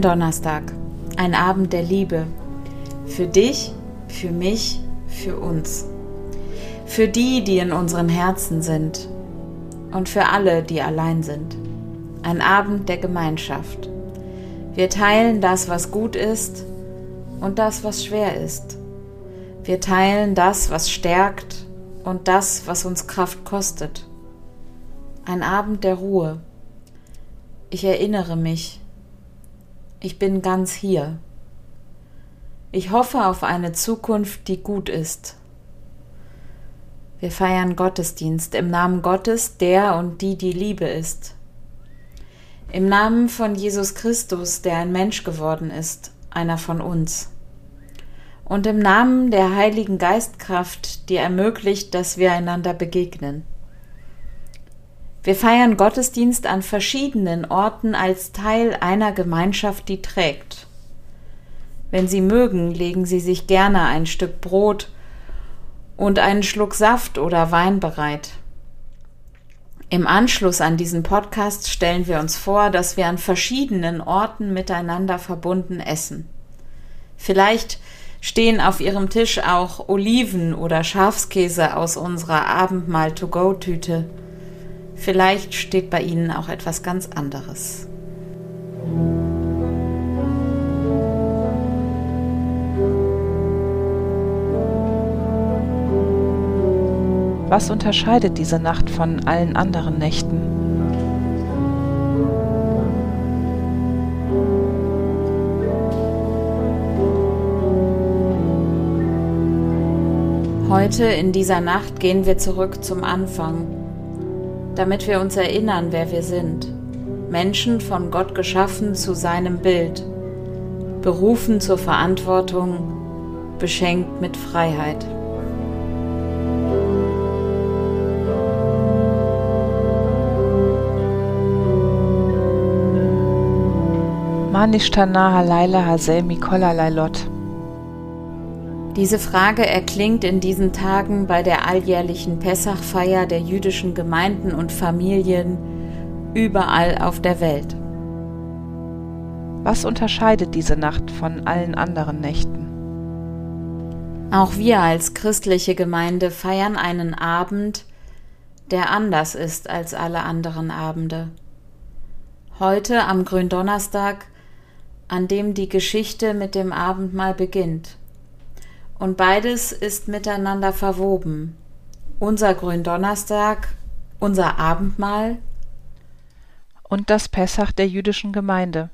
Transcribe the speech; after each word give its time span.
Gründonnerstag, 0.00 0.62
ein 1.18 1.34
Abend 1.34 1.74
der 1.74 1.82
Liebe. 1.82 2.26
Für 3.04 3.26
dich, 3.26 3.74
für 4.08 4.30
mich, 4.30 4.80
für 5.06 5.36
uns. 5.36 5.84
Für 6.86 7.06
die, 7.06 7.44
die 7.44 7.58
in 7.58 7.70
unseren 7.70 8.08
Herzen 8.08 8.62
sind 8.62 9.10
und 9.92 10.08
für 10.08 10.24
alle, 10.30 10.62
die 10.62 10.80
allein 10.80 11.22
sind. 11.22 11.54
Ein 12.22 12.40
Abend 12.40 12.88
der 12.88 12.96
Gemeinschaft. 12.96 13.90
Wir 14.72 14.88
teilen 14.88 15.42
das, 15.42 15.68
was 15.68 15.90
gut 15.90 16.16
ist 16.16 16.64
und 17.42 17.58
das, 17.58 17.84
was 17.84 18.02
schwer 18.02 18.40
ist. 18.40 18.78
Wir 19.64 19.80
teilen 19.80 20.34
das, 20.34 20.70
was 20.70 20.90
stärkt 20.90 21.66
und 22.04 22.26
das, 22.26 22.66
was 22.66 22.86
uns 22.86 23.06
Kraft 23.06 23.44
kostet. 23.44 24.06
Ein 25.26 25.42
Abend 25.42 25.84
der 25.84 25.96
Ruhe. 25.96 26.40
Ich 27.68 27.84
erinnere 27.84 28.36
mich. 28.36 28.80
Ich 30.02 30.18
bin 30.18 30.40
ganz 30.40 30.72
hier. 30.72 31.18
Ich 32.72 32.90
hoffe 32.90 33.26
auf 33.26 33.42
eine 33.42 33.72
Zukunft, 33.72 34.48
die 34.48 34.62
gut 34.62 34.88
ist. 34.88 35.36
Wir 37.18 37.30
feiern 37.30 37.76
Gottesdienst 37.76 38.54
im 38.54 38.70
Namen 38.70 39.02
Gottes, 39.02 39.58
der 39.58 39.96
und 39.96 40.22
die 40.22 40.38
die 40.38 40.52
Liebe 40.52 40.86
ist. 40.86 41.34
Im 42.72 42.88
Namen 42.88 43.28
von 43.28 43.54
Jesus 43.54 43.94
Christus, 43.94 44.62
der 44.62 44.78
ein 44.78 44.90
Mensch 44.90 45.22
geworden 45.22 45.70
ist, 45.70 46.12
einer 46.30 46.56
von 46.56 46.80
uns. 46.80 47.30
Und 48.46 48.66
im 48.66 48.78
Namen 48.78 49.30
der 49.30 49.54
Heiligen 49.54 49.98
Geistkraft, 49.98 51.10
die 51.10 51.16
ermöglicht, 51.16 51.92
dass 51.92 52.16
wir 52.16 52.32
einander 52.32 52.72
begegnen. 52.72 53.44
Wir 55.22 55.34
feiern 55.34 55.76
Gottesdienst 55.76 56.46
an 56.46 56.62
verschiedenen 56.62 57.44
Orten 57.44 57.94
als 57.94 58.32
Teil 58.32 58.76
einer 58.80 59.12
Gemeinschaft, 59.12 59.88
die 59.88 60.00
trägt. 60.00 60.66
Wenn 61.90 62.08
Sie 62.08 62.22
mögen, 62.22 62.70
legen 62.70 63.04
Sie 63.04 63.20
sich 63.20 63.46
gerne 63.46 63.82
ein 63.82 64.06
Stück 64.06 64.40
Brot 64.40 64.88
und 65.96 66.18
einen 66.18 66.42
Schluck 66.42 66.74
Saft 66.74 67.18
oder 67.18 67.50
Wein 67.50 67.80
bereit. 67.80 68.30
Im 69.90 70.06
Anschluss 70.06 70.60
an 70.60 70.76
diesen 70.76 71.02
Podcast 71.02 71.68
stellen 71.68 72.06
wir 72.06 72.20
uns 72.20 72.36
vor, 72.36 72.70
dass 72.70 72.96
wir 72.96 73.06
an 73.06 73.18
verschiedenen 73.18 74.00
Orten 74.00 74.54
miteinander 74.54 75.18
verbunden 75.18 75.80
essen. 75.80 76.28
Vielleicht 77.16 77.78
stehen 78.22 78.60
auf 78.60 78.80
Ihrem 78.80 79.10
Tisch 79.10 79.40
auch 79.40 79.88
Oliven 79.88 80.54
oder 80.54 80.84
Schafskäse 80.84 81.76
aus 81.76 81.96
unserer 81.96 82.46
Abendmahl-to-go-Tüte. 82.46 84.08
Vielleicht 85.00 85.54
steht 85.54 85.88
bei 85.88 86.02
Ihnen 86.02 86.30
auch 86.30 86.50
etwas 86.50 86.82
ganz 86.82 87.08
anderes. 87.14 87.86
Was 97.48 97.70
unterscheidet 97.70 98.36
diese 98.36 98.58
Nacht 98.58 98.90
von 98.90 99.26
allen 99.26 99.56
anderen 99.56 99.96
Nächten? 99.96 100.38
Heute 110.68 111.04
in 111.04 111.32
dieser 111.32 111.62
Nacht 111.62 112.00
gehen 112.00 112.26
wir 112.26 112.36
zurück 112.36 112.84
zum 112.84 113.02
Anfang, 113.02 113.79
damit 114.74 115.06
wir 115.06 115.20
uns 115.20 115.36
erinnern, 115.36 115.88
wer 115.90 116.10
wir 116.10 116.22
sind. 116.22 116.72
Menschen 117.30 117.80
von 117.80 118.10
Gott 118.10 118.34
geschaffen 118.34 118.94
zu 118.94 119.14
seinem 119.14 119.58
Bild, 119.58 120.04
berufen 121.02 121.60
zur 121.60 121.78
Verantwortung, 121.78 123.56
beschenkt 123.58 124.20
mit 124.20 124.36
Freiheit. 124.36 125.06
Manishtana 134.52 135.40
Laila 135.42 135.86
Hasel 135.86 136.22
Mikola 136.22 136.72
Lailot. 136.72 137.30
Diese 138.96 139.18
Frage 139.18 139.66
erklingt 139.66 140.24
in 140.24 140.40
diesen 140.40 140.72
Tagen 140.72 141.26
bei 141.26 141.42
der 141.42 141.68
alljährlichen 141.68 142.38
Pessachfeier 142.40 143.26
der 143.26 143.40
jüdischen 143.40 143.94
Gemeinden 143.94 144.52
und 144.52 144.72
Familien 144.72 145.58
überall 146.34 146.98
auf 146.98 147.20
der 147.20 147.40
Welt. 147.40 147.76
Was 149.62 149.84
unterscheidet 149.84 150.54
diese 150.54 150.76
Nacht 150.76 151.10
von 151.10 151.46
allen 151.46 151.74
anderen 151.74 152.20
Nächten? 152.20 152.66
Auch 154.32 154.56
wir 154.56 154.80
als 154.80 155.14
christliche 155.14 155.74
Gemeinde 155.74 156.30
feiern 156.30 156.76
einen 156.76 157.14
Abend, 157.14 157.84
der 158.70 158.90
anders 158.90 159.34
ist 159.34 159.68
als 159.68 159.94
alle 159.94 160.22
anderen 160.22 160.70
Abende. 160.70 161.28
Heute 162.58 163.04
am 163.04 163.24
Gründonnerstag 163.24 164.26
an 165.10 165.26
dem 165.26 165.54
die 165.54 165.68
Geschichte 165.68 166.34
mit 166.34 166.54
dem 166.54 166.72
Abendmahl 166.72 167.34
beginnt. 167.34 167.96
Und 169.00 169.16
beides 169.16 169.72
ist 169.72 170.08
miteinander 170.08 170.72
verwoben. 170.72 171.56
Unser 172.18 172.54
Gründonnerstag, 172.54 173.68
unser 174.18 174.58
Abendmahl 174.58 175.38
und 176.84 177.08
das 177.08 177.28
Pessach 177.28 177.72
der 177.72 177.88
jüdischen 177.88 178.32
Gemeinde. 178.32 178.90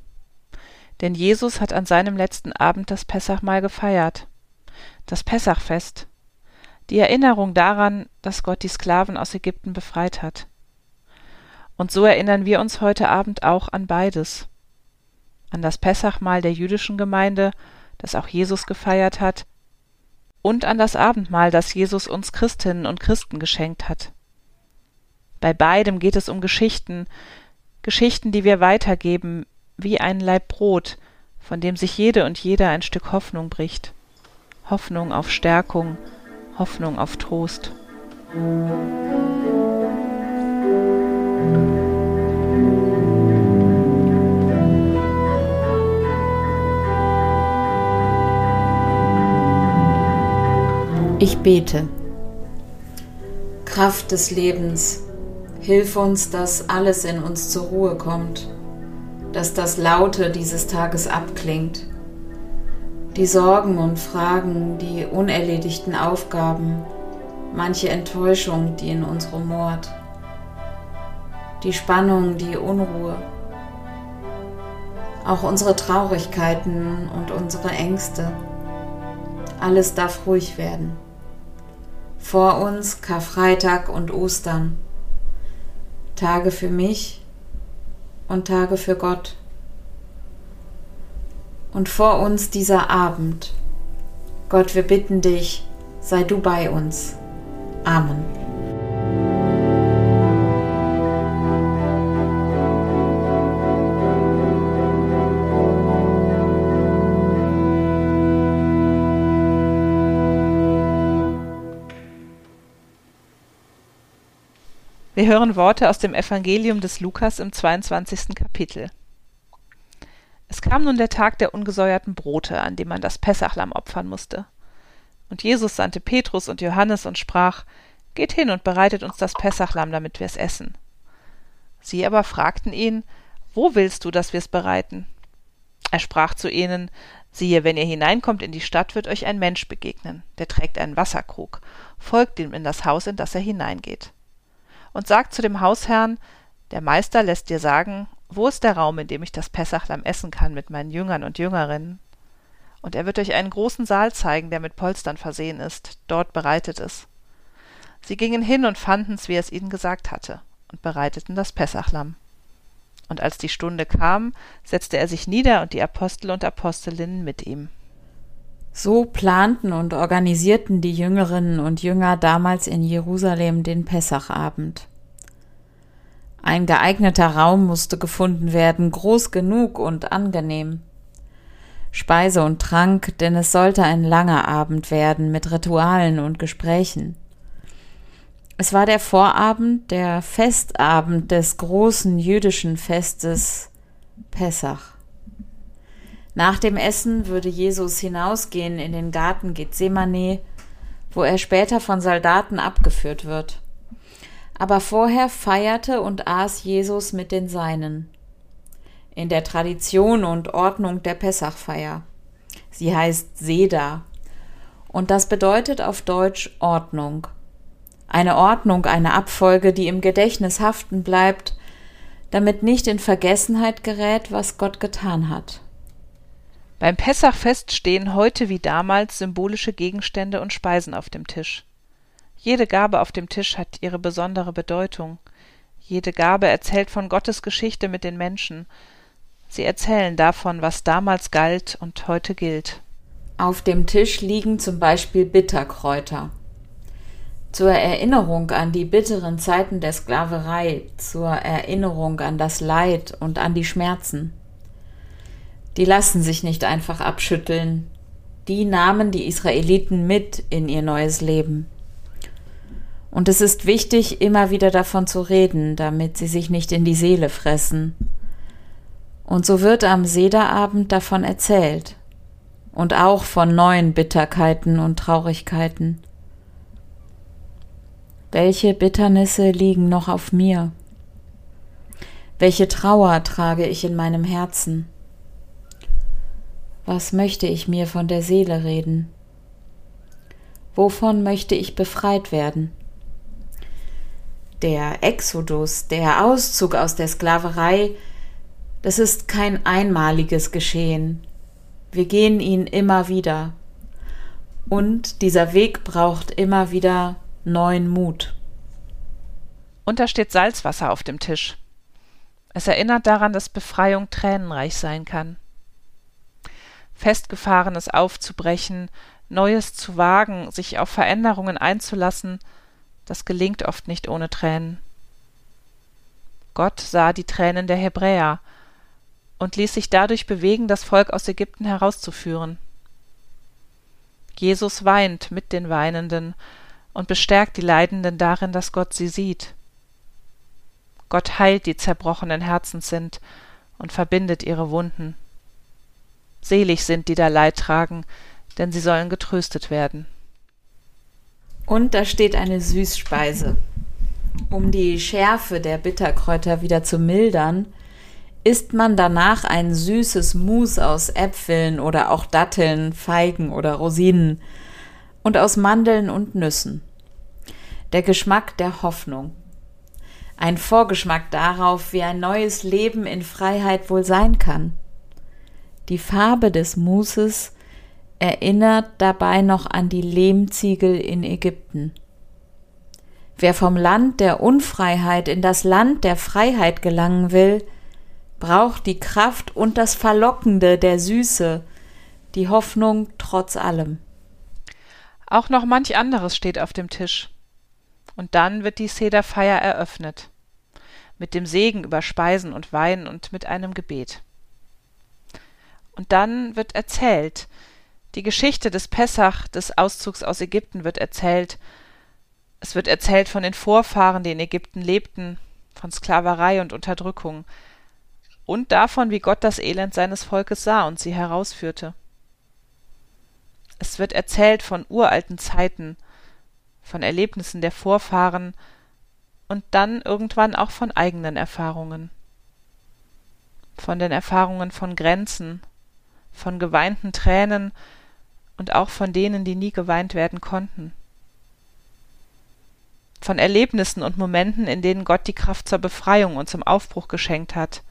Denn 1.00 1.14
Jesus 1.14 1.60
hat 1.60 1.72
an 1.72 1.86
seinem 1.86 2.16
letzten 2.16 2.52
Abend 2.52 2.90
das 2.90 3.04
Pessachmahl 3.04 3.60
gefeiert. 3.60 4.28
Das 5.06 5.24
Pessachfest. 5.24 6.06
Die 6.88 7.00
Erinnerung 7.00 7.52
daran, 7.52 8.06
dass 8.22 8.44
Gott 8.44 8.62
die 8.62 8.68
Sklaven 8.68 9.16
aus 9.16 9.34
Ägypten 9.34 9.72
befreit 9.72 10.22
hat. 10.22 10.46
Und 11.76 11.90
so 11.90 12.04
erinnern 12.04 12.46
wir 12.46 12.60
uns 12.60 12.80
heute 12.80 13.08
Abend 13.08 13.42
auch 13.42 13.68
an 13.68 13.86
beides 13.86 14.48
an 15.50 15.62
das 15.62 15.78
Pessachmahl 15.78 16.42
der 16.42 16.52
jüdischen 16.52 16.96
Gemeinde, 16.96 17.50
das 17.98 18.14
auch 18.14 18.28
Jesus 18.28 18.66
gefeiert 18.66 19.20
hat, 19.20 19.46
und 20.46 20.64
an 20.64 20.78
das 20.78 20.94
Abendmahl, 20.94 21.50
das 21.50 21.74
Jesus 21.74 22.06
uns 22.06 22.30
Christinnen 22.30 22.86
und 22.86 23.00
Christen 23.00 23.40
geschenkt 23.40 23.88
hat. 23.88 24.12
Bei 25.40 25.52
beidem 25.52 25.98
geht 25.98 26.14
es 26.14 26.28
um 26.28 26.40
Geschichten, 26.40 27.08
Geschichten, 27.82 28.30
die 28.30 28.44
wir 28.44 28.60
weitergeben, 28.60 29.46
wie 29.76 29.98
ein 29.98 30.20
Leib 30.20 30.46
Brot, 30.46 30.98
von 31.40 31.60
dem 31.60 31.76
sich 31.76 31.98
jede 31.98 32.24
und 32.24 32.38
jeder 32.38 32.68
ein 32.68 32.82
Stück 32.82 33.10
Hoffnung 33.10 33.48
bricht. 33.48 33.92
Hoffnung 34.70 35.12
auf 35.12 35.32
Stärkung, 35.32 35.98
Hoffnung 36.56 36.96
auf 36.96 37.16
Trost. 37.16 37.72
Ich 51.18 51.38
bete. 51.38 51.88
Kraft 53.64 54.12
des 54.12 54.30
Lebens, 54.30 55.02
hilf 55.60 55.96
uns, 55.96 56.28
dass 56.28 56.68
alles 56.68 57.06
in 57.06 57.22
uns 57.22 57.48
zur 57.48 57.68
Ruhe 57.68 57.96
kommt, 57.96 58.50
dass 59.32 59.54
das 59.54 59.78
Laute 59.78 60.30
dieses 60.30 60.66
Tages 60.66 61.08
abklingt. 61.08 61.86
Die 63.16 63.24
Sorgen 63.24 63.78
und 63.78 63.98
Fragen, 63.98 64.76
die 64.76 65.06
unerledigten 65.06 65.94
Aufgaben, 65.94 66.84
manche 67.54 67.88
Enttäuschung, 67.88 68.76
die 68.76 68.90
in 68.90 69.02
uns 69.02 69.32
rumort, 69.32 69.90
die 71.62 71.72
Spannung, 71.72 72.36
die 72.36 72.58
Unruhe, 72.58 73.16
auch 75.26 75.44
unsere 75.44 75.74
Traurigkeiten 75.76 77.08
und 77.08 77.30
unsere 77.30 77.70
Ängste. 77.70 78.30
Alles 79.58 79.94
darf 79.94 80.26
ruhig 80.26 80.58
werden. 80.58 81.05
Vor 82.18 82.58
uns 82.58 83.00
Karfreitag 83.00 83.88
und 83.88 84.12
Ostern. 84.12 84.76
Tage 86.16 86.50
für 86.50 86.68
mich 86.68 87.22
und 88.28 88.48
Tage 88.48 88.76
für 88.76 88.96
Gott. 88.96 89.36
Und 91.72 91.88
vor 91.88 92.20
uns 92.20 92.50
dieser 92.50 92.90
Abend. 92.90 93.52
Gott, 94.48 94.74
wir 94.74 94.82
bitten 94.82 95.20
dich, 95.20 95.66
sei 96.00 96.22
du 96.22 96.38
bei 96.38 96.70
uns. 96.70 97.16
Amen. 97.84 98.45
Wir 115.16 115.28
hören 115.28 115.56
Worte 115.56 115.88
aus 115.88 115.98
dem 115.98 116.12
Evangelium 116.12 116.82
des 116.82 117.00
Lukas 117.00 117.38
im 117.38 117.50
22. 117.50 118.34
Kapitel. 118.34 118.90
Es 120.46 120.60
kam 120.60 120.84
nun 120.84 120.98
der 120.98 121.08
Tag 121.08 121.38
der 121.38 121.54
ungesäuerten 121.54 122.14
Brote, 122.14 122.60
an 122.60 122.76
dem 122.76 122.88
man 122.88 123.00
das 123.00 123.16
Pessachlamm 123.16 123.72
opfern 123.72 124.08
musste. 124.08 124.44
Und 125.30 125.42
Jesus 125.42 125.74
sandte 125.74 126.00
Petrus 126.00 126.50
und 126.50 126.60
Johannes 126.60 127.06
und 127.06 127.16
sprach, 127.16 127.64
Geht 128.14 128.34
hin 128.34 128.50
und 128.50 128.62
bereitet 128.62 129.02
uns 129.02 129.16
das 129.16 129.32
Pessachlamm, 129.32 129.90
damit 129.90 130.20
wir 130.20 130.26
es 130.26 130.36
essen. 130.36 130.76
Sie 131.80 132.04
aber 132.04 132.22
fragten 132.22 132.74
ihn, 132.74 133.02
Wo 133.54 133.74
willst 133.74 134.04
du, 134.04 134.10
dass 134.10 134.34
wir 134.34 134.38
es 134.38 134.48
bereiten? 134.48 135.06
Er 135.90 135.98
sprach 135.98 136.34
zu 136.34 136.50
ihnen, 136.50 136.90
Siehe, 137.32 137.64
wenn 137.64 137.78
ihr 137.78 137.86
hineinkommt 137.86 138.42
in 138.42 138.52
die 138.52 138.60
Stadt, 138.60 138.94
wird 138.94 139.08
euch 139.08 139.24
ein 139.24 139.38
Mensch 139.38 139.66
begegnen, 139.66 140.24
der 140.36 140.46
trägt 140.46 140.76
einen 140.76 140.98
Wasserkrug, 140.98 141.62
folgt 141.96 142.38
ihm 142.38 142.52
in 142.52 142.64
das 142.64 142.84
Haus, 142.84 143.06
in 143.06 143.16
das 143.16 143.34
er 143.34 143.40
hineingeht. 143.40 144.12
Und 144.96 145.06
sagt 145.06 145.34
zu 145.34 145.42
dem 145.42 145.60
Hausherrn, 145.60 146.18
der 146.70 146.80
Meister 146.80 147.22
lässt 147.22 147.50
dir 147.50 147.58
sagen, 147.58 148.08
wo 148.30 148.48
ist 148.48 148.64
der 148.64 148.78
Raum, 148.78 148.98
in 148.98 149.06
dem 149.06 149.22
ich 149.22 149.30
das 149.30 149.50
Pessachlamm 149.50 150.02
essen 150.04 150.30
kann 150.30 150.54
mit 150.54 150.70
meinen 150.70 150.90
Jüngern 150.90 151.22
und 151.22 151.38
Jüngerinnen? 151.38 151.98
Und 152.80 152.94
er 152.94 153.04
wird 153.04 153.18
euch 153.18 153.34
einen 153.34 153.50
großen 153.50 153.84
Saal 153.84 154.14
zeigen, 154.14 154.48
der 154.48 154.58
mit 154.58 154.74
Polstern 154.74 155.18
versehen 155.18 155.60
ist, 155.60 155.98
dort 156.06 156.32
bereitet 156.32 156.80
es. 156.80 157.08
Sie 158.06 158.16
gingen 158.16 158.40
hin 158.40 158.64
und 158.64 158.78
fanden's, 158.78 159.28
wie 159.28 159.34
er 159.34 159.40
es 159.40 159.52
ihnen 159.52 159.68
gesagt 159.68 160.12
hatte, 160.12 160.40
und 160.72 160.80
bereiteten 160.80 161.34
das 161.34 161.52
Pessachlamm. 161.52 162.14
Und 163.10 163.20
als 163.20 163.36
die 163.36 163.50
Stunde 163.50 163.84
kam, 163.84 164.32
setzte 164.64 164.96
er 164.96 165.08
sich 165.08 165.28
nieder 165.28 165.60
und 165.60 165.74
die 165.74 165.82
Apostel 165.82 166.30
und 166.30 166.42
Apostelinnen 166.42 167.22
mit 167.22 167.46
ihm. 167.46 167.68
So 168.78 169.06
planten 169.06 169.72
und 169.72 169.94
organisierten 169.94 170.82
die 170.82 170.92
Jüngerinnen 170.92 171.60
und 171.60 171.82
Jünger 171.82 172.18
damals 172.18 172.66
in 172.66 172.82
Jerusalem 172.82 173.62
den 173.62 173.86
Pessachabend. 173.86 174.86
Ein 176.42 176.66
geeigneter 176.66 177.28
Raum 177.28 177.64
musste 177.64 177.96
gefunden 177.96 178.52
werden, 178.52 178.90
groß 178.90 179.30
genug 179.30 179.78
und 179.78 180.12
angenehm. 180.12 180.82
Speise 181.90 182.44
und 182.44 182.60
Trank, 182.60 183.16
denn 183.16 183.34
es 183.34 183.50
sollte 183.50 183.82
ein 183.82 184.04
langer 184.04 184.46
Abend 184.46 184.90
werden 184.90 185.32
mit 185.32 185.50
Ritualen 185.50 186.18
und 186.18 186.38
Gesprächen. 186.38 187.16
Es 188.58 188.74
war 188.74 188.84
der 188.84 189.00
Vorabend, 189.00 189.90
der 189.90 190.20
Festabend 190.20 191.30
des 191.30 191.56
großen 191.56 192.18
jüdischen 192.18 192.76
Festes 192.76 193.70
Pessach. 194.30 194.95
Nach 196.36 196.58
dem 196.58 196.76
Essen 196.76 197.28
würde 197.28 197.48
Jesus 197.48 197.98
hinausgehen 197.98 198.78
in 198.78 198.92
den 198.92 199.10
Garten 199.10 199.54
Gethsemane, 199.54 200.40
wo 201.10 201.22
er 201.22 201.38
später 201.38 201.80
von 201.80 202.02
Soldaten 202.02 202.58
abgeführt 202.58 203.24
wird. 203.24 203.62
Aber 204.58 204.80
vorher 204.80 205.30
feierte 205.30 206.02
und 206.02 206.28
aß 206.28 206.62
Jesus 206.62 207.14
mit 207.14 207.32
den 207.32 207.48
Seinen. 207.48 208.10
In 209.14 209.30
der 209.30 209.44
Tradition 209.44 210.24
und 210.24 210.52
Ordnung 210.52 211.02
der 211.02 211.14
Pessachfeier. 211.14 212.02
Sie 212.70 212.94
heißt 212.94 213.38
Seda. 213.38 214.02
Und 214.88 215.10
das 215.10 215.30
bedeutet 215.30 215.80
auf 215.80 216.02
Deutsch 216.02 216.54
Ordnung. 216.58 217.28
Eine 218.08 218.36
Ordnung, 218.36 218.84
eine 218.84 219.14
Abfolge, 219.14 219.72
die 219.72 219.88
im 219.88 220.02
Gedächtnis 220.02 220.60
haften 220.60 221.02
bleibt, 221.02 221.56
damit 222.30 222.62
nicht 222.62 222.88
in 222.88 222.98
Vergessenheit 222.98 223.82
gerät, 223.82 224.30
was 224.32 224.58
Gott 224.58 224.80
getan 224.80 225.30
hat. 225.30 225.62
Beim 226.78 226.96
Pessachfest 226.96 227.72
stehen 227.72 228.14
heute 228.14 228.50
wie 228.50 228.58
damals 228.58 229.18
symbolische 229.18 229.72
Gegenstände 229.72 230.40
und 230.40 230.52
Speisen 230.52 230.92
auf 230.92 231.08
dem 231.08 231.26
Tisch. 231.26 231.64
Jede 232.36 232.66
Gabe 232.66 233.00
auf 233.00 233.12
dem 233.12 233.28
Tisch 233.30 233.56
hat 233.56 233.78
ihre 233.80 233.98
besondere 233.98 234.52
Bedeutung. 234.52 235.18
Jede 235.80 236.12
Gabe 236.12 236.48
erzählt 236.48 236.90
von 236.90 237.08
Gottes 237.08 237.40
Geschichte 237.40 237.88
mit 237.88 238.04
den 238.04 238.18
Menschen. 238.18 238.66
Sie 239.48 239.64
erzählen 239.64 240.16
davon, 240.16 240.60
was 240.60 240.84
damals 240.84 241.30
galt 241.30 241.78
und 241.80 242.08
heute 242.08 242.34
gilt. 242.34 242.82
Auf 243.38 243.62
dem 243.62 243.86
Tisch 243.86 244.20
liegen 244.20 244.58
zum 244.58 244.78
Beispiel 244.78 245.24
Bitterkräuter, 245.24 246.30
zur 247.52 247.70
Erinnerung 247.70 248.50
an 248.50 248.72
die 248.72 248.84
bitteren 248.84 249.38
Zeiten 249.38 249.80
der 249.80 249.92
Sklaverei, 249.92 250.82
zur 250.98 251.28
Erinnerung 251.28 252.20
an 252.20 252.38
das 252.38 252.60
Leid 252.60 253.16
und 253.20 253.38
an 253.38 253.54
die 253.54 253.64
Schmerzen. 253.64 254.32
Die 255.76 255.84
lassen 255.84 256.22
sich 256.22 256.42
nicht 256.42 256.64
einfach 256.64 257.00
abschütteln, 257.00 257.86
die 258.48 258.64
nahmen 258.64 259.10
die 259.10 259.26
Israeliten 259.26 260.06
mit 260.06 260.44
in 260.50 260.68
ihr 260.68 260.82
neues 260.82 261.20
Leben. 261.20 261.66
Und 263.10 263.28
es 263.28 263.40
ist 263.40 263.66
wichtig, 263.66 264.20
immer 264.20 264.50
wieder 264.50 264.70
davon 264.70 265.06
zu 265.06 265.22
reden, 265.22 265.74
damit 265.76 266.16
sie 266.16 266.26
sich 266.26 266.50
nicht 266.50 266.70
in 266.72 266.84
die 266.84 266.94
Seele 266.94 267.28
fressen. 267.28 267.94
Und 269.24 269.44
so 269.46 269.60
wird 269.60 269.84
am 269.84 270.04
Sederabend 270.04 270.92
davon 270.92 271.24
erzählt 271.24 271.96
und 272.72 272.94
auch 272.94 273.24
von 273.24 273.54
neuen 273.54 273.94
Bitterkeiten 273.94 274.78
und 274.78 274.98
Traurigkeiten. 274.98 276.00
Welche 278.32 278.74
Bitternisse 278.74 279.50
liegen 279.50 279.88
noch 279.88 280.08
auf 280.08 280.32
mir? 280.32 280.72
Welche 282.38 282.68
Trauer 282.68 283.24
trage 283.24 283.66
ich 283.66 283.82
in 283.84 283.96
meinem 283.96 284.24
Herzen? 284.24 284.86
Was 286.86 287.12
möchte 287.12 287.48
ich 287.48 287.66
mir 287.66 287.88
von 287.88 288.06
der 288.06 288.22
Seele 288.22 288.62
reden? 288.62 289.12
Wovon 290.76 291.24
möchte 291.24 291.56
ich 291.56 291.74
befreit 291.74 292.30
werden? 292.30 292.70
Der 294.62 295.02
Exodus, 295.02 295.88
der 295.88 296.24
Auszug 296.24 296.76
aus 296.76 296.94
der 296.94 297.08
Sklaverei, 297.08 297.90
das 298.82 299.00
ist 299.00 299.26
kein 299.26 299.66
einmaliges 299.66 300.52
Geschehen. 300.52 301.26
Wir 301.90 302.06
gehen 302.06 302.38
ihn 302.38 302.68
immer 302.68 303.08
wieder. 303.08 303.52
Und 304.68 305.22
dieser 305.22 305.54
Weg 305.54 305.82
braucht 305.82 306.30
immer 306.30 306.70
wieder 306.70 307.16
neuen 307.44 307.88
Mut. 307.88 308.34
Und 309.84 309.98
da 309.98 310.06
steht 310.06 310.30
Salzwasser 310.30 310.92
auf 310.92 311.02
dem 311.02 311.18
Tisch. 311.18 311.56
Es 312.54 312.68
erinnert 312.68 313.08
daran, 313.08 313.32
dass 313.32 313.48
Befreiung 313.48 314.08
tränenreich 314.10 314.76
sein 314.76 315.04
kann. 315.04 315.36
Festgefahrenes 316.96 317.88
aufzubrechen, 317.88 318.88
Neues 319.28 319.74
zu 319.74 319.96
wagen, 319.96 320.50
sich 320.50 320.78
auf 320.78 320.88
Veränderungen 320.88 321.58
einzulassen, 321.58 322.38
das 323.04 323.24
gelingt 323.24 323.64
oft 323.64 323.88
nicht 323.88 324.08
ohne 324.08 324.30
Tränen. 324.30 324.78
Gott 326.54 326.80
sah 326.80 327.12
die 327.12 327.24
Tränen 327.24 327.66
der 327.66 327.76
Hebräer 327.76 328.40
und 329.38 329.56
ließ 329.56 329.74
sich 329.74 329.90
dadurch 329.90 330.26
bewegen, 330.26 330.68
das 330.68 330.84
Volk 330.84 331.10
aus 331.10 331.28
Ägypten 331.28 331.66
herauszuführen. 331.66 332.58
Jesus 334.38 334.84
weint 334.84 335.30
mit 335.30 335.52
den 335.52 335.68
Weinenden 335.68 336.34
und 336.92 337.08
bestärkt 337.08 337.56
die 337.56 337.62
Leidenden 337.62 338.16
darin, 338.16 338.52
dass 338.52 338.72
Gott 338.72 338.94
sie 338.94 339.08
sieht. 339.08 339.54
Gott 341.08 341.38
heilt 341.38 341.66
die 341.66 341.76
zerbrochenen 341.76 342.40
Herzens 342.40 342.88
sind 342.88 343.20
und 343.78 343.92
verbindet 343.92 344.42
ihre 344.42 344.70
Wunden. 344.70 345.14
Selig 346.46 346.84
sind, 346.84 347.08
die 347.08 347.14
da 347.14 347.28
Leid 347.28 347.56
tragen, 347.56 348.04
denn 348.58 348.72
sie 348.72 348.80
sollen 348.80 349.10
getröstet 349.10 349.70
werden. 349.70 350.06
Und 351.66 351.94
da 351.94 352.04
steht 352.04 352.36
eine 352.36 352.60
Süßspeise. 352.60 353.56
Um 354.50 354.70
die 354.70 355.00
Schärfe 355.00 355.60
der 355.60 355.78
Bitterkräuter 355.78 356.62
wieder 356.62 356.84
zu 356.84 356.98
mildern, 356.98 357.66
isst 358.44 358.72
man 358.72 358.96
danach 358.96 359.42
ein 359.42 359.74
süßes 359.74 360.34
Mus 360.34 360.78
aus 360.78 361.08
Äpfeln 361.08 361.80
oder 361.80 362.12
auch 362.12 362.26
Datteln, 362.26 362.92
Feigen 362.92 363.52
oder 363.52 363.74
Rosinen 363.74 364.40
und 365.24 365.36
aus 365.36 365.56
Mandeln 365.56 366.08
und 366.08 366.36
Nüssen. 366.36 366.82
Der 367.92 368.02
Geschmack 368.02 368.56
der 368.58 368.82
Hoffnung. 368.82 369.34
Ein 370.36 370.58
Vorgeschmack 370.58 371.32
darauf, 371.32 371.92
wie 371.92 372.02
ein 372.02 372.20
neues 372.20 372.62
Leben 372.62 373.04
in 373.04 373.22
Freiheit 373.22 373.90
wohl 373.90 374.04
sein 374.04 374.38
kann. 374.38 374.74
Die 375.88 375.98
Farbe 375.98 376.50
des 376.50 376.76
Muses 376.76 377.52
erinnert 378.18 378.90
dabei 378.98 379.42
noch 379.42 379.66
an 379.66 379.88
die 379.88 380.02
Lehmziegel 380.02 380.98
in 380.98 381.22
Ägypten. 381.22 381.92
Wer 383.38 383.54
vom 383.54 383.76
Land 383.76 384.20
der 384.20 384.40
Unfreiheit 384.40 385.28
in 385.28 385.42
das 385.42 385.62
Land 385.62 386.04
der 386.04 386.16
Freiheit 386.16 386.80
gelangen 386.80 387.30
will, 387.30 387.62
braucht 388.40 388.86
die 388.86 388.98
Kraft 388.98 389.54
und 389.54 389.78
das 389.78 389.94
Verlockende 389.94 390.78
der 390.78 390.98
Süße, 390.98 391.62
die 392.34 392.48
Hoffnung 392.48 393.08
trotz 393.18 393.56
allem. 393.56 393.98
Auch 395.26 395.48
noch 395.48 395.64
manch 395.64 395.96
anderes 395.96 396.36
steht 396.36 396.58
auf 396.58 396.72
dem 396.72 396.88
Tisch. 396.88 397.30
Und 398.14 398.34
dann 398.34 398.64
wird 398.64 398.78
die 398.78 398.88
Sederfeier 398.88 399.58
eröffnet. 399.58 400.30
Mit 401.18 401.34
dem 401.34 401.46
Segen 401.46 401.84
über 401.84 402.02
Speisen 402.02 402.52
und 402.52 402.72
Wein 402.72 403.06
und 403.06 403.32
mit 403.32 403.46
einem 403.46 403.74
Gebet. 403.74 404.22
Und 405.96 406.12
dann 406.12 406.54
wird 406.56 406.74
erzählt. 406.74 407.48
Die 408.14 408.22
Geschichte 408.22 408.70
des 408.70 408.88
Pessach, 408.88 409.48
des 409.48 409.76
Auszugs 409.76 410.22
aus 410.22 410.40
Ägypten 410.40 410.84
wird 410.84 410.98
erzählt. 410.98 411.58
Es 412.60 412.74
wird 412.74 412.88
erzählt 412.88 413.28
von 413.28 413.42
den 413.42 413.54
Vorfahren, 413.54 414.22
die 414.22 414.32
in 414.32 414.40
Ägypten 414.40 414.80
lebten, 414.80 415.38
von 415.74 415.90
Sklaverei 415.90 416.60
und 416.60 416.72
Unterdrückung. 416.72 417.44
und 418.46 418.70
davon, 418.70 419.10
wie 419.10 419.18
Gott 419.18 419.42
das 419.42 419.58
Elend 419.58 419.92
seines 419.92 420.22
Volkes 420.22 420.62
sah 420.62 420.86
und 420.86 421.00
sie 421.00 421.12
herausführte. 421.12 421.94
Es 423.78 423.98
wird 423.98 424.12
erzählt 424.12 424.62
von 424.62 424.86
uralten 424.88 425.36
Zeiten, 425.36 425.96
von 426.82 427.02
Erlebnissen 427.02 427.60
der 427.60 427.72
Vorfahren 427.72 428.54
und 429.48 429.64
dann 429.72 430.00
irgendwann 430.02 430.54
auch 430.54 430.70
von 430.70 430.92
eigenen 430.92 431.36
Erfahrungen. 431.36 432.10
Von 433.76 433.98
den 433.98 434.12
Erfahrungen 434.12 434.70
von 434.70 434.96
Grenzen, 434.96 435.60
von 436.36 436.58
geweinten 436.58 437.12
Tränen 437.12 437.72
und 438.56 438.74
auch 438.74 438.90
von 438.90 439.12
denen, 439.12 439.44
die 439.44 439.54
nie 439.54 439.72
geweint 439.72 440.14
werden 440.14 440.40
konnten. 440.40 440.92
Von 443.20 443.38
Erlebnissen 443.38 444.02
und 444.02 444.18
Momenten, 444.18 444.66
in 444.66 444.82
denen 444.82 445.04
Gott 445.04 445.26
die 445.26 445.32
Kraft 445.32 445.68
zur 445.68 445.78
Befreiung 445.78 446.36
und 446.36 446.48
zum 446.48 446.62
Aufbruch 446.62 447.08
geschenkt 447.08 447.56
hat. 447.56 447.82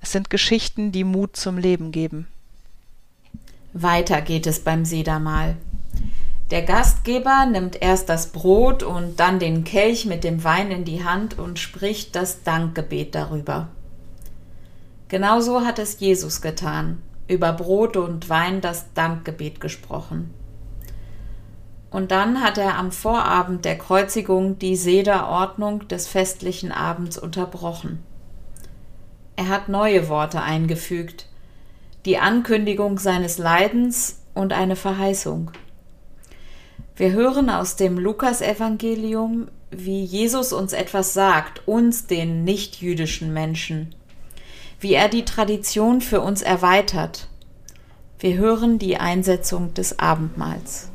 Es 0.00 0.12
sind 0.12 0.30
Geschichten, 0.30 0.92
die 0.92 1.04
Mut 1.04 1.36
zum 1.36 1.58
Leben 1.58 1.92
geben. 1.92 2.28
Weiter 3.72 4.22
geht 4.22 4.46
es 4.46 4.64
beim 4.64 4.84
Sedermahl. 4.84 5.56
Der 6.50 6.62
Gastgeber 6.62 7.44
nimmt 7.44 7.82
erst 7.82 8.08
das 8.08 8.28
Brot 8.32 8.82
und 8.82 9.20
dann 9.20 9.38
den 9.38 9.64
Kelch 9.64 10.06
mit 10.06 10.24
dem 10.24 10.44
Wein 10.44 10.70
in 10.70 10.84
die 10.84 11.04
Hand 11.04 11.38
und 11.38 11.58
spricht 11.58 12.16
das 12.16 12.42
Dankgebet 12.42 13.14
darüber. 13.14 13.68
Genauso 15.08 15.62
hat 15.62 15.78
es 15.78 16.00
Jesus 16.00 16.40
getan, 16.40 17.02
über 17.28 17.52
Brot 17.52 17.96
und 17.96 18.28
Wein 18.28 18.60
das 18.60 18.92
Dankgebet 18.94 19.60
gesprochen. 19.60 20.34
Und 21.90 22.10
dann 22.10 22.42
hat 22.42 22.58
er 22.58 22.76
am 22.76 22.92
Vorabend 22.92 23.64
der 23.64 23.78
Kreuzigung 23.78 24.58
die 24.58 24.76
Sederordnung 24.76 25.88
des 25.88 26.06
festlichen 26.06 26.72
Abends 26.72 27.16
unterbrochen. 27.16 28.02
Er 29.36 29.48
hat 29.48 29.68
neue 29.68 30.08
Worte 30.08 30.42
eingefügt, 30.42 31.26
die 32.04 32.18
Ankündigung 32.18 32.98
seines 32.98 33.38
Leidens 33.38 34.20
und 34.34 34.52
eine 34.52 34.76
Verheißung. 34.76 35.50
Wir 36.96 37.12
hören 37.12 37.48
aus 37.48 37.76
dem 37.76 37.98
Lukasevangelium, 37.98 39.48
wie 39.70 40.02
Jesus 40.02 40.52
uns 40.52 40.72
etwas 40.72 41.14
sagt, 41.14 41.66
uns 41.68 42.06
den 42.06 42.44
nichtjüdischen 42.44 43.32
Menschen, 43.32 43.94
wie 44.80 44.94
er 44.94 45.08
die 45.08 45.24
Tradition 45.24 46.00
für 46.00 46.20
uns 46.20 46.42
erweitert. 46.42 47.28
Wir 48.18 48.36
hören 48.36 48.78
die 48.78 48.96
Einsetzung 48.96 49.74
des 49.74 49.98
Abendmahls. 49.98 50.90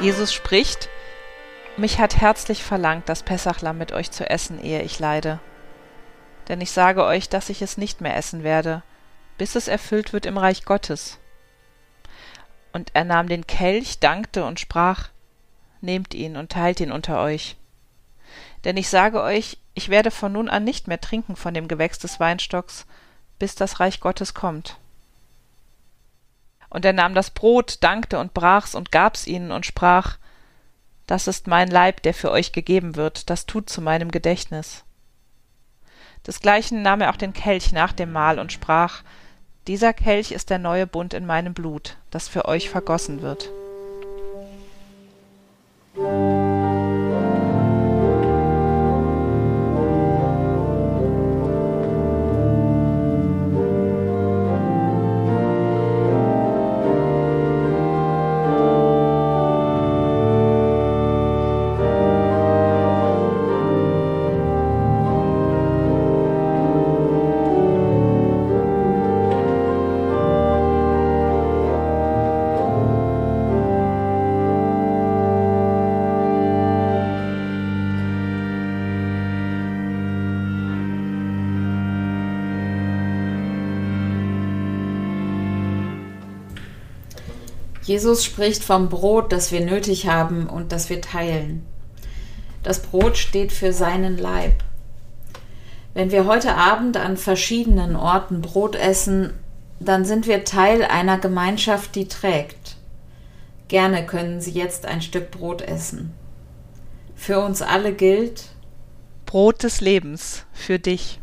Jesus 0.00 0.32
spricht, 0.32 0.88
mich 1.76 1.98
hat 1.98 2.16
herzlich 2.16 2.64
verlangt, 2.64 3.08
das 3.08 3.22
Pessachlamm 3.22 3.76
mit 3.76 3.92
euch 3.92 4.10
zu 4.10 4.28
essen, 4.28 4.62
ehe 4.62 4.82
ich 4.82 4.98
leide 4.98 5.40
denn 6.50 6.60
ich 6.60 6.72
sage 6.72 7.04
euch, 7.04 7.28
dass 7.28 7.48
ich 7.48 7.62
es 7.62 7.76
nicht 7.76 8.00
mehr 8.00 8.16
essen 8.16 8.42
werde, 8.42 8.82
bis 9.38 9.54
es 9.54 9.68
erfüllt 9.68 10.12
wird 10.12 10.26
im 10.26 10.36
Reich 10.36 10.64
Gottes. 10.64 11.19
Und 12.72 12.90
er 12.94 13.04
nahm 13.04 13.28
den 13.28 13.46
Kelch, 13.46 13.98
dankte 13.98 14.44
und 14.44 14.60
sprach, 14.60 15.08
Nehmt 15.80 16.14
ihn 16.14 16.36
und 16.36 16.52
teilt 16.52 16.80
ihn 16.80 16.92
unter 16.92 17.20
euch. 17.22 17.56
Denn 18.64 18.76
ich 18.76 18.88
sage 18.88 19.22
euch, 19.22 19.56
ich 19.74 19.88
werde 19.88 20.10
von 20.10 20.32
nun 20.32 20.48
an 20.48 20.64
nicht 20.64 20.88
mehr 20.88 21.00
trinken 21.00 21.36
von 21.36 21.54
dem 21.54 21.68
Gewächs 21.68 21.98
des 21.98 22.20
Weinstocks, 22.20 22.86
bis 23.38 23.54
das 23.54 23.80
Reich 23.80 24.00
Gottes 24.00 24.34
kommt. 24.34 24.76
Und 26.68 26.84
er 26.84 26.92
nahm 26.92 27.14
das 27.14 27.30
Brot, 27.30 27.82
dankte 27.82 28.18
und 28.18 28.34
brach's 28.34 28.74
und 28.74 28.92
gab's 28.92 29.26
ihnen 29.26 29.50
und 29.50 29.66
sprach, 29.66 30.18
Das 31.06 31.26
ist 31.26 31.46
mein 31.46 31.68
Leib, 31.68 32.02
der 32.02 32.14
für 32.14 32.30
euch 32.30 32.52
gegeben 32.52 32.94
wird, 32.94 33.30
das 33.30 33.46
tut 33.46 33.70
zu 33.70 33.80
meinem 33.80 34.10
Gedächtnis. 34.10 34.84
Desgleichen 36.26 36.82
nahm 36.82 37.00
er 37.00 37.10
auch 37.10 37.16
den 37.16 37.32
Kelch 37.32 37.72
nach 37.72 37.92
dem 37.92 38.12
Mahl 38.12 38.38
und 38.38 38.52
sprach, 38.52 39.02
Dieser 39.70 39.92
Kelch 39.92 40.32
ist 40.32 40.50
der 40.50 40.58
neue 40.58 40.84
Bund 40.84 41.14
in 41.14 41.26
meinem 41.26 41.54
Blut, 41.54 41.96
das 42.10 42.26
für 42.26 42.46
euch 42.46 42.68
vergossen 42.68 43.22
wird. 43.22 43.52
Jesus 87.82 88.24
spricht 88.24 88.62
vom 88.62 88.88
Brot, 88.88 89.32
das 89.32 89.52
wir 89.52 89.60
nötig 89.60 90.06
haben 90.06 90.48
und 90.48 90.72
das 90.72 90.90
wir 90.90 91.00
teilen. 91.00 91.66
Das 92.62 92.82
Brot 92.82 93.16
steht 93.16 93.52
für 93.52 93.72
seinen 93.72 94.18
Leib. 94.18 94.62
Wenn 95.94 96.10
wir 96.10 96.26
heute 96.26 96.54
Abend 96.54 96.96
an 96.96 97.16
verschiedenen 97.16 97.96
Orten 97.96 98.42
Brot 98.42 98.76
essen, 98.76 99.32
dann 99.80 100.04
sind 100.04 100.26
wir 100.26 100.44
Teil 100.44 100.84
einer 100.84 101.18
Gemeinschaft, 101.18 101.94
die 101.94 102.06
trägt. 102.06 102.76
Gerne 103.68 104.04
können 104.04 104.40
Sie 104.40 104.52
jetzt 104.52 104.84
ein 104.84 105.00
Stück 105.00 105.30
Brot 105.30 105.62
essen. 105.62 106.12
Für 107.16 107.40
uns 107.40 107.62
alle 107.62 107.92
gilt 107.92 108.44
Brot 109.26 109.62
des 109.62 109.80
Lebens 109.80 110.44
für 110.52 110.78
dich. 110.78 111.20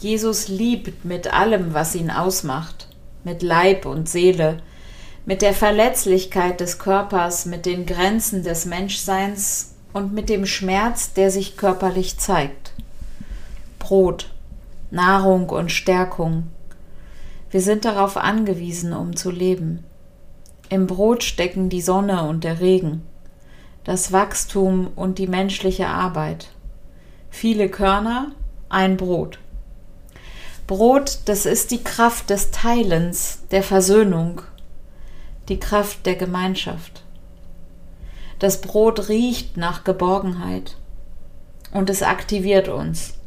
Jesus 0.00 0.48
liebt 0.48 1.04
mit 1.04 1.32
allem, 1.32 1.74
was 1.74 1.94
ihn 1.94 2.10
ausmacht, 2.10 2.88
mit 3.22 3.42
Leib 3.42 3.84
und 3.84 4.08
Seele, 4.08 4.62
mit 5.26 5.42
der 5.42 5.54
Verletzlichkeit 5.54 6.60
des 6.60 6.78
Körpers, 6.78 7.46
mit 7.46 7.66
den 7.66 7.86
Grenzen 7.86 8.42
des 8.42 8.64
Menschseins 8.64 9.74
und 9.92 10.12
mit 10.12 10.28
dem 10.28 10.46
Schmerz, 10.46 11.12
der 11.12 11.30
sich 11.30 11.56
körperlich 11.56 12.18
zeigt. 12.18 12.72
Brot, 13.78 14.30
Nahrung 14.90 15.48
und 15.50 15.70
Stärkung. 15.70 16.44
Wir 17.50 17.60
sind 17.60 17.84
darauf 17.84 18.16
angewiesen, 18.16 18.92
um 18.92 19.16
zu 19.16 19.30
leben. 19.30 19.84
Im 20.68 20.86
Brot 20.86 21.24
stecken 21.24 21.68
die 21.68 21.80
Sonne 21.80 22.28
und 22.28 22.44
der 22.44 22.60
Regen, 22.60 23.02
das 23.84 24.12
Wachstum 24.12 24.88
und 24.94 25.18
die 25.18 25.26
menschliche 25.26 25.88
Arbeit. 25.88 26.48
Viele 27.28 27.68
Körner, 27.68 28.32
ein 28.68 28.96
Brot. 28.96 29.38
Brot, 30.68 31.18
das 31.24 31.46
ist 31.46 31.72
die 31.72 31.82
Kraft 31.82 32.30
des 32.30 32.52
Teilens, 32.52 33.40
der 33.50 33.64
Versöhnung, 33.64 34.42
die 35.50 35.60
Kraft 35.60 36.06
der 36.06 36.16
Gemeinschaft. 36.16 37.02
Das 38.38 38.62
Brot 38.62 39.08
riecht 39.08 39.58
nach 39.58 39.84
Geborgenheit 39.84 40.78
und 41.72 41.90
es 41.90 42.02
aktiviert 42.02 42.68
uns. 42.68 43.18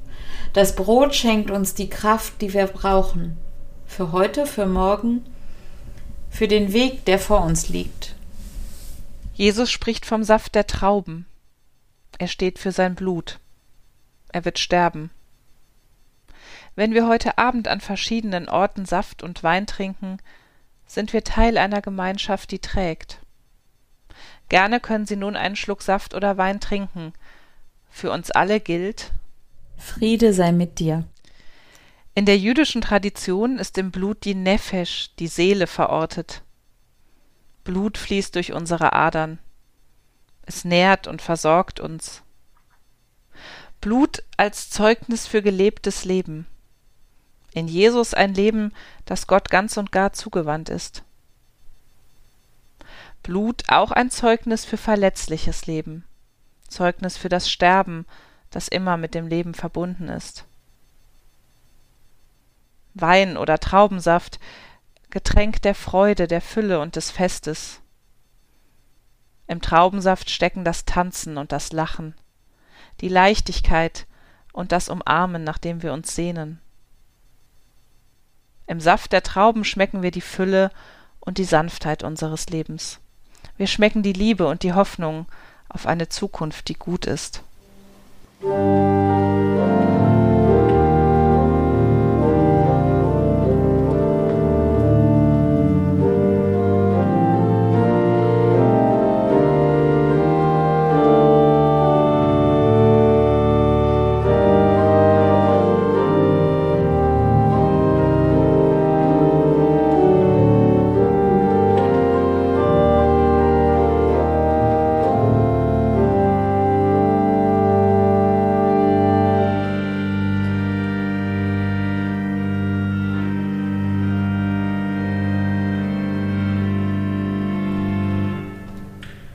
Das 0.53 0.75
Brot 0.75 1.13
schenkt 1.13 1.51
uns 1.51 1.75
die 1.75 1.89
Kraft, 1.89 2.41
die 2.41 2.53
wir 2.53 2.67
brauchen. 2.67 3.37
Für 3.85 4.11
heute, 4.11 4.45
für 4.45 4.65
morgen, 4.65 5.25
für 6.29 6.47
den 6.47 6.73
Weg, 6.73 7.05
der 7.05 7.19
vor 7.19 7.43
uns 7.43 7.69
liegt. 7.69 8.15
Jesus 9.33 9.69
spricht 9.69 10.05
vom 10.05 10.23
Saft 10.23 10.55
der 10.55 10.65
Trauben. 10.65 11.25
Er 12.17 12.27
steht 12.27 12.57
für 12.57 12.71
sein 12.71 12.95
Blut. 12.95 13.39
Er 14.29 14.45
wird 14.45 14.59
sterben. 14.59 15.11
Wenn 16.75 16.93
wir 16.93 17.07
heute 17.07 17.37
Abend 17.37 17.67
an 17.67 17.81
verschiedenen 17.81 18.49
Orten 18.49 18.85
Saft 18.85 19.21
und 19.21 19.43
Wein 19.43 19.67
trinken, 19.67 20.17
sind 20.85 21.13
wir 21.13 21.23
Teil 21.23 21.57
einer 21.57 21.81
Gemeinschaft, 21.81 22.51
die 22.51 22.59
trägt. 22.59 23.19
Gerne 24.49 24.79
können 24.79 25.05
Sie 25.05 25.15
nun 25.15 25.35
einen 25.35 25.55
Schluck 25.55 25.81
Saft 25.81 26.13
oder 26.13 26.37
Wein 26.37 26.59
trinken. 26.59 27.13
Für 27.89 28.11
uns 28.11 28.31
alle 28.31 28.59
gilt 28.59 29.11
Friede 29.77 30.33
sei 30.33 30.51
mit 30.51 30.79
dir. 30.79 31.05
In 32.15 32.25
der 32.25 32.37
jüdischen 32.37 32.81
Tradition 32.81 33.57
ist 33.57 33.77
im 33.77 33.91
Blut 33.91 34.23
die 34.23 34.35
Nefesh, 34.35 35.11
die 35.17 35.27
Seele, 35.27 35.67
verortet. 35.67 36.43
Blut 37.63 37.97
fließt 37.97 38.35
durch 38.35 38.53
unsere 38.53 38.93
Adern. 38.93 39.39
Es 40.45 40.63
nährt 40.63 41.07
und 41.07 41.21
versorgt 41.21 41.79
uns. 41.79 42.21
Blut 43.81 44.23
als 44.37 44.69
Zeugnis 44.69 45.25
für 45.25 45.41
gelebtes 45.41 46.05
Leben 46.05 46.45
in 47.53 47.67
Jesus 47.67 48.13
ein 48.13 48.33
Leben, 48.33 48.73
das 49.05 49.27
Gott 49.27 49.49
ganz 49.49 49.77
und 49.77 49.91
gar 49.91 50.13
zugewandt 50.13 50.69
ist. 50.69 51.03
Blut 53.21 53.63
auch 53.67 53.91
ein 53.91 54.11
Zeugnis 54.11 54.65
für 54.65 54.77
verletzliches 54.77 55.65
Leben, 55.65 56.03
Zeugnis 56.67 57.17
für 57.17 57.29
das 57.29 57.49
Sterben, 57.49 58.05
das 58.49 58.67
immer 58.67 58.97
mit 58.97 59.15
dem 59.15 59.27
Leben 59.27 59.53
verbunden 59.53 60.09
ist. 60.09 60.45
Wein 62.93 63.37
oder 63.37 63.59
Traubensaft, 63.59 64.39
Getränk 65.09 65.61
der 65.61 65.75
Freude, 65.75 66.27
der 66.27 66.41
Fülle 66.41 66.79
und 66.79 66.95
des 66.95 67.11
Festes. 67.11 67.79
Im 69.47 69.61
Traubensaft 69.61 70.29
stecken 70.29 70.65
das 70.65 70.85
Tanzen 70.85 71.37
und 71.37 71.51
das 71.51 71.71
Lachen, 71.71 72.15
die 73.01 73.09
Leichtigkeit 73.09 74.05
und 74.51 74.71
das 74.71 74.89
Umarmen, 74.89 75.43
nach 75.43 75.57
dem 75.57 75.81
wir 75.81 75.93
uns 75.93 76.15
sehnen. 76.15 76.59
Im 78.67 78.79
Saft 78.79 79.11
der 79.11 79.23
Trauben 79.23 79.63
schmecken 79.65 80.01
wir 80.01 80.11
die 80.11 80.21
Fülle 80.21 80.71
und 81.19 81.37
die 81.37 81.43
Sanftheit 81.43 82.03
unseres 82.03 82.47
Lebens. 82.49 82.99
Wir 83.57 83.67
schmecken 83.67 84.03
die 84.03 84.13
Liebe 84.13 84.47
und 84.47 84.63
die 84.63 84.73
Hoffnung 84.73 85.25
auf 85.69 85.85
eine 85.85 86.09
Zukunft, 86.09 86.69
die 86.69 86.75
gut 86.75 87.05
ist. 87.05 87.43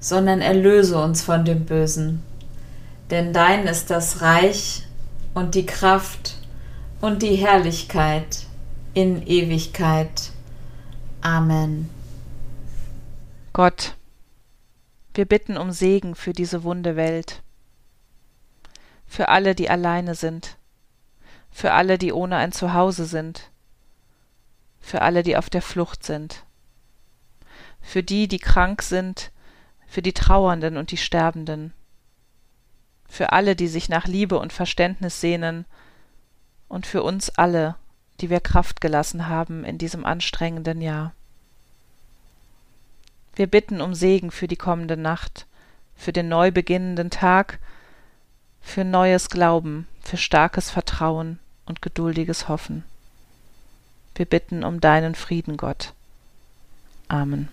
sondern 0.00 0.40
erlöse 0.40 0.98
uns 1.02 1.22
von 1.22 1.44
dem 1.44 1.64
Bösen. 1.64 2.22
Denn 3.10 3.32
dein 3.32 3.66
ist 3.66 3.90
das 3.90 4.20
Reich 4.20 4.82
und 5.34 5.54
die 5.54 5.66
Kraft 5.66 6.36
und 7.00 7.22
die 7.22 7.36
Herrlichkeit 7.36 8.46
in 8.94 9.26
Ewigkeit. 9.26 10.30
Amen. 11.20 11.90
Gott, 13.52 13.94
wir 15.14 15.24
bitten 15.24 15.56
um 15.56 15.70
Segen 15.70 16.14
für 16.14 16.32
diese 16.32 16.62
wunde 16.62 16.96
Welt, 16.96 17.42
für 19.06 19.28
alle, 19.28 19.54
die 19.54 19.70
alleine 19.70 20.14
sind, 20.14 20.56
für 21.50 21.72
alle, 21.72 21.96
die 21.96 22.12
ohne 22.12 22.36
ein 22.36 22.52
Zuhause 22.52 23.06
sind, 23.06 23.50
für 24.78 25.02
alle, 25.02 25.22
die 25.22 25.36
auf 25.36 25.48
der 25.48 25.62
Flucht 25.62 26.04
sind, 26.04 26.44
für 27.80 28.02
die, 28.02 28.28
die 28.28 28.38
krank 28.38 28.82
sind, 28.82 29.32
für 29.96 30.02
die 30.02 30.12
Trauernden 30.12 30.76
und 30.76 30.90
die 30.90 30.98
Sterbenden, 30.98 31.72
für 33.08 33.32
alle, 33.32 33.56
die 33.56 33.66
sich 33.66 33.88
nach 33.88 34.06
Liebe 34.06 34.38
und 34.38 34.52
Verständnis 34.52 35.22
sehnen, 35.22 35.64
und 36.68 36.84
für 36.84 37.02
uns 37.02 37.30
alle, 37.30 37.76
die 38.20 38.28
wir 38.28 38.40
Kraft 38.40 38.82
gelassen 38.82 39.26
haben 39.26 39.64
in 39.64 39.78
diesem 39.78 40.04
anstrengenden 40.04 40.82
Jahr. 40.82 41.14
Wir 43.36 43.46
bitten 43.46 43.80
um 43.80 43.94
Segen 43.94 44.30
für 44.30 44.48
die 44.48 44.56
kommende 44.56 44.98
Nacht, 44.98 45.46
für 45.94 46.12
den 46.12 46.28
neu 46.28 46.50
beginnenden 46.50 47.08
Tag, 47.08 47.58
für 48.60 48.84
neues 48.84 49.30
Glauben, 49.30 49.88
für 50.02 50.18
starkes 50.18 50.68
Vertrauen 50.68 51.38
und 51.64 51.80
geduldiges 51.80 52.48
Hoffen. 52.48 52.84
Wir 54.14 54.26
bitten 54.26 54.62
um 54.62 54.78
deinen 54.78 55.14
Frieden, 55.14 55.56
Gott. 55.56 55.94
Amen. 57.08 57.48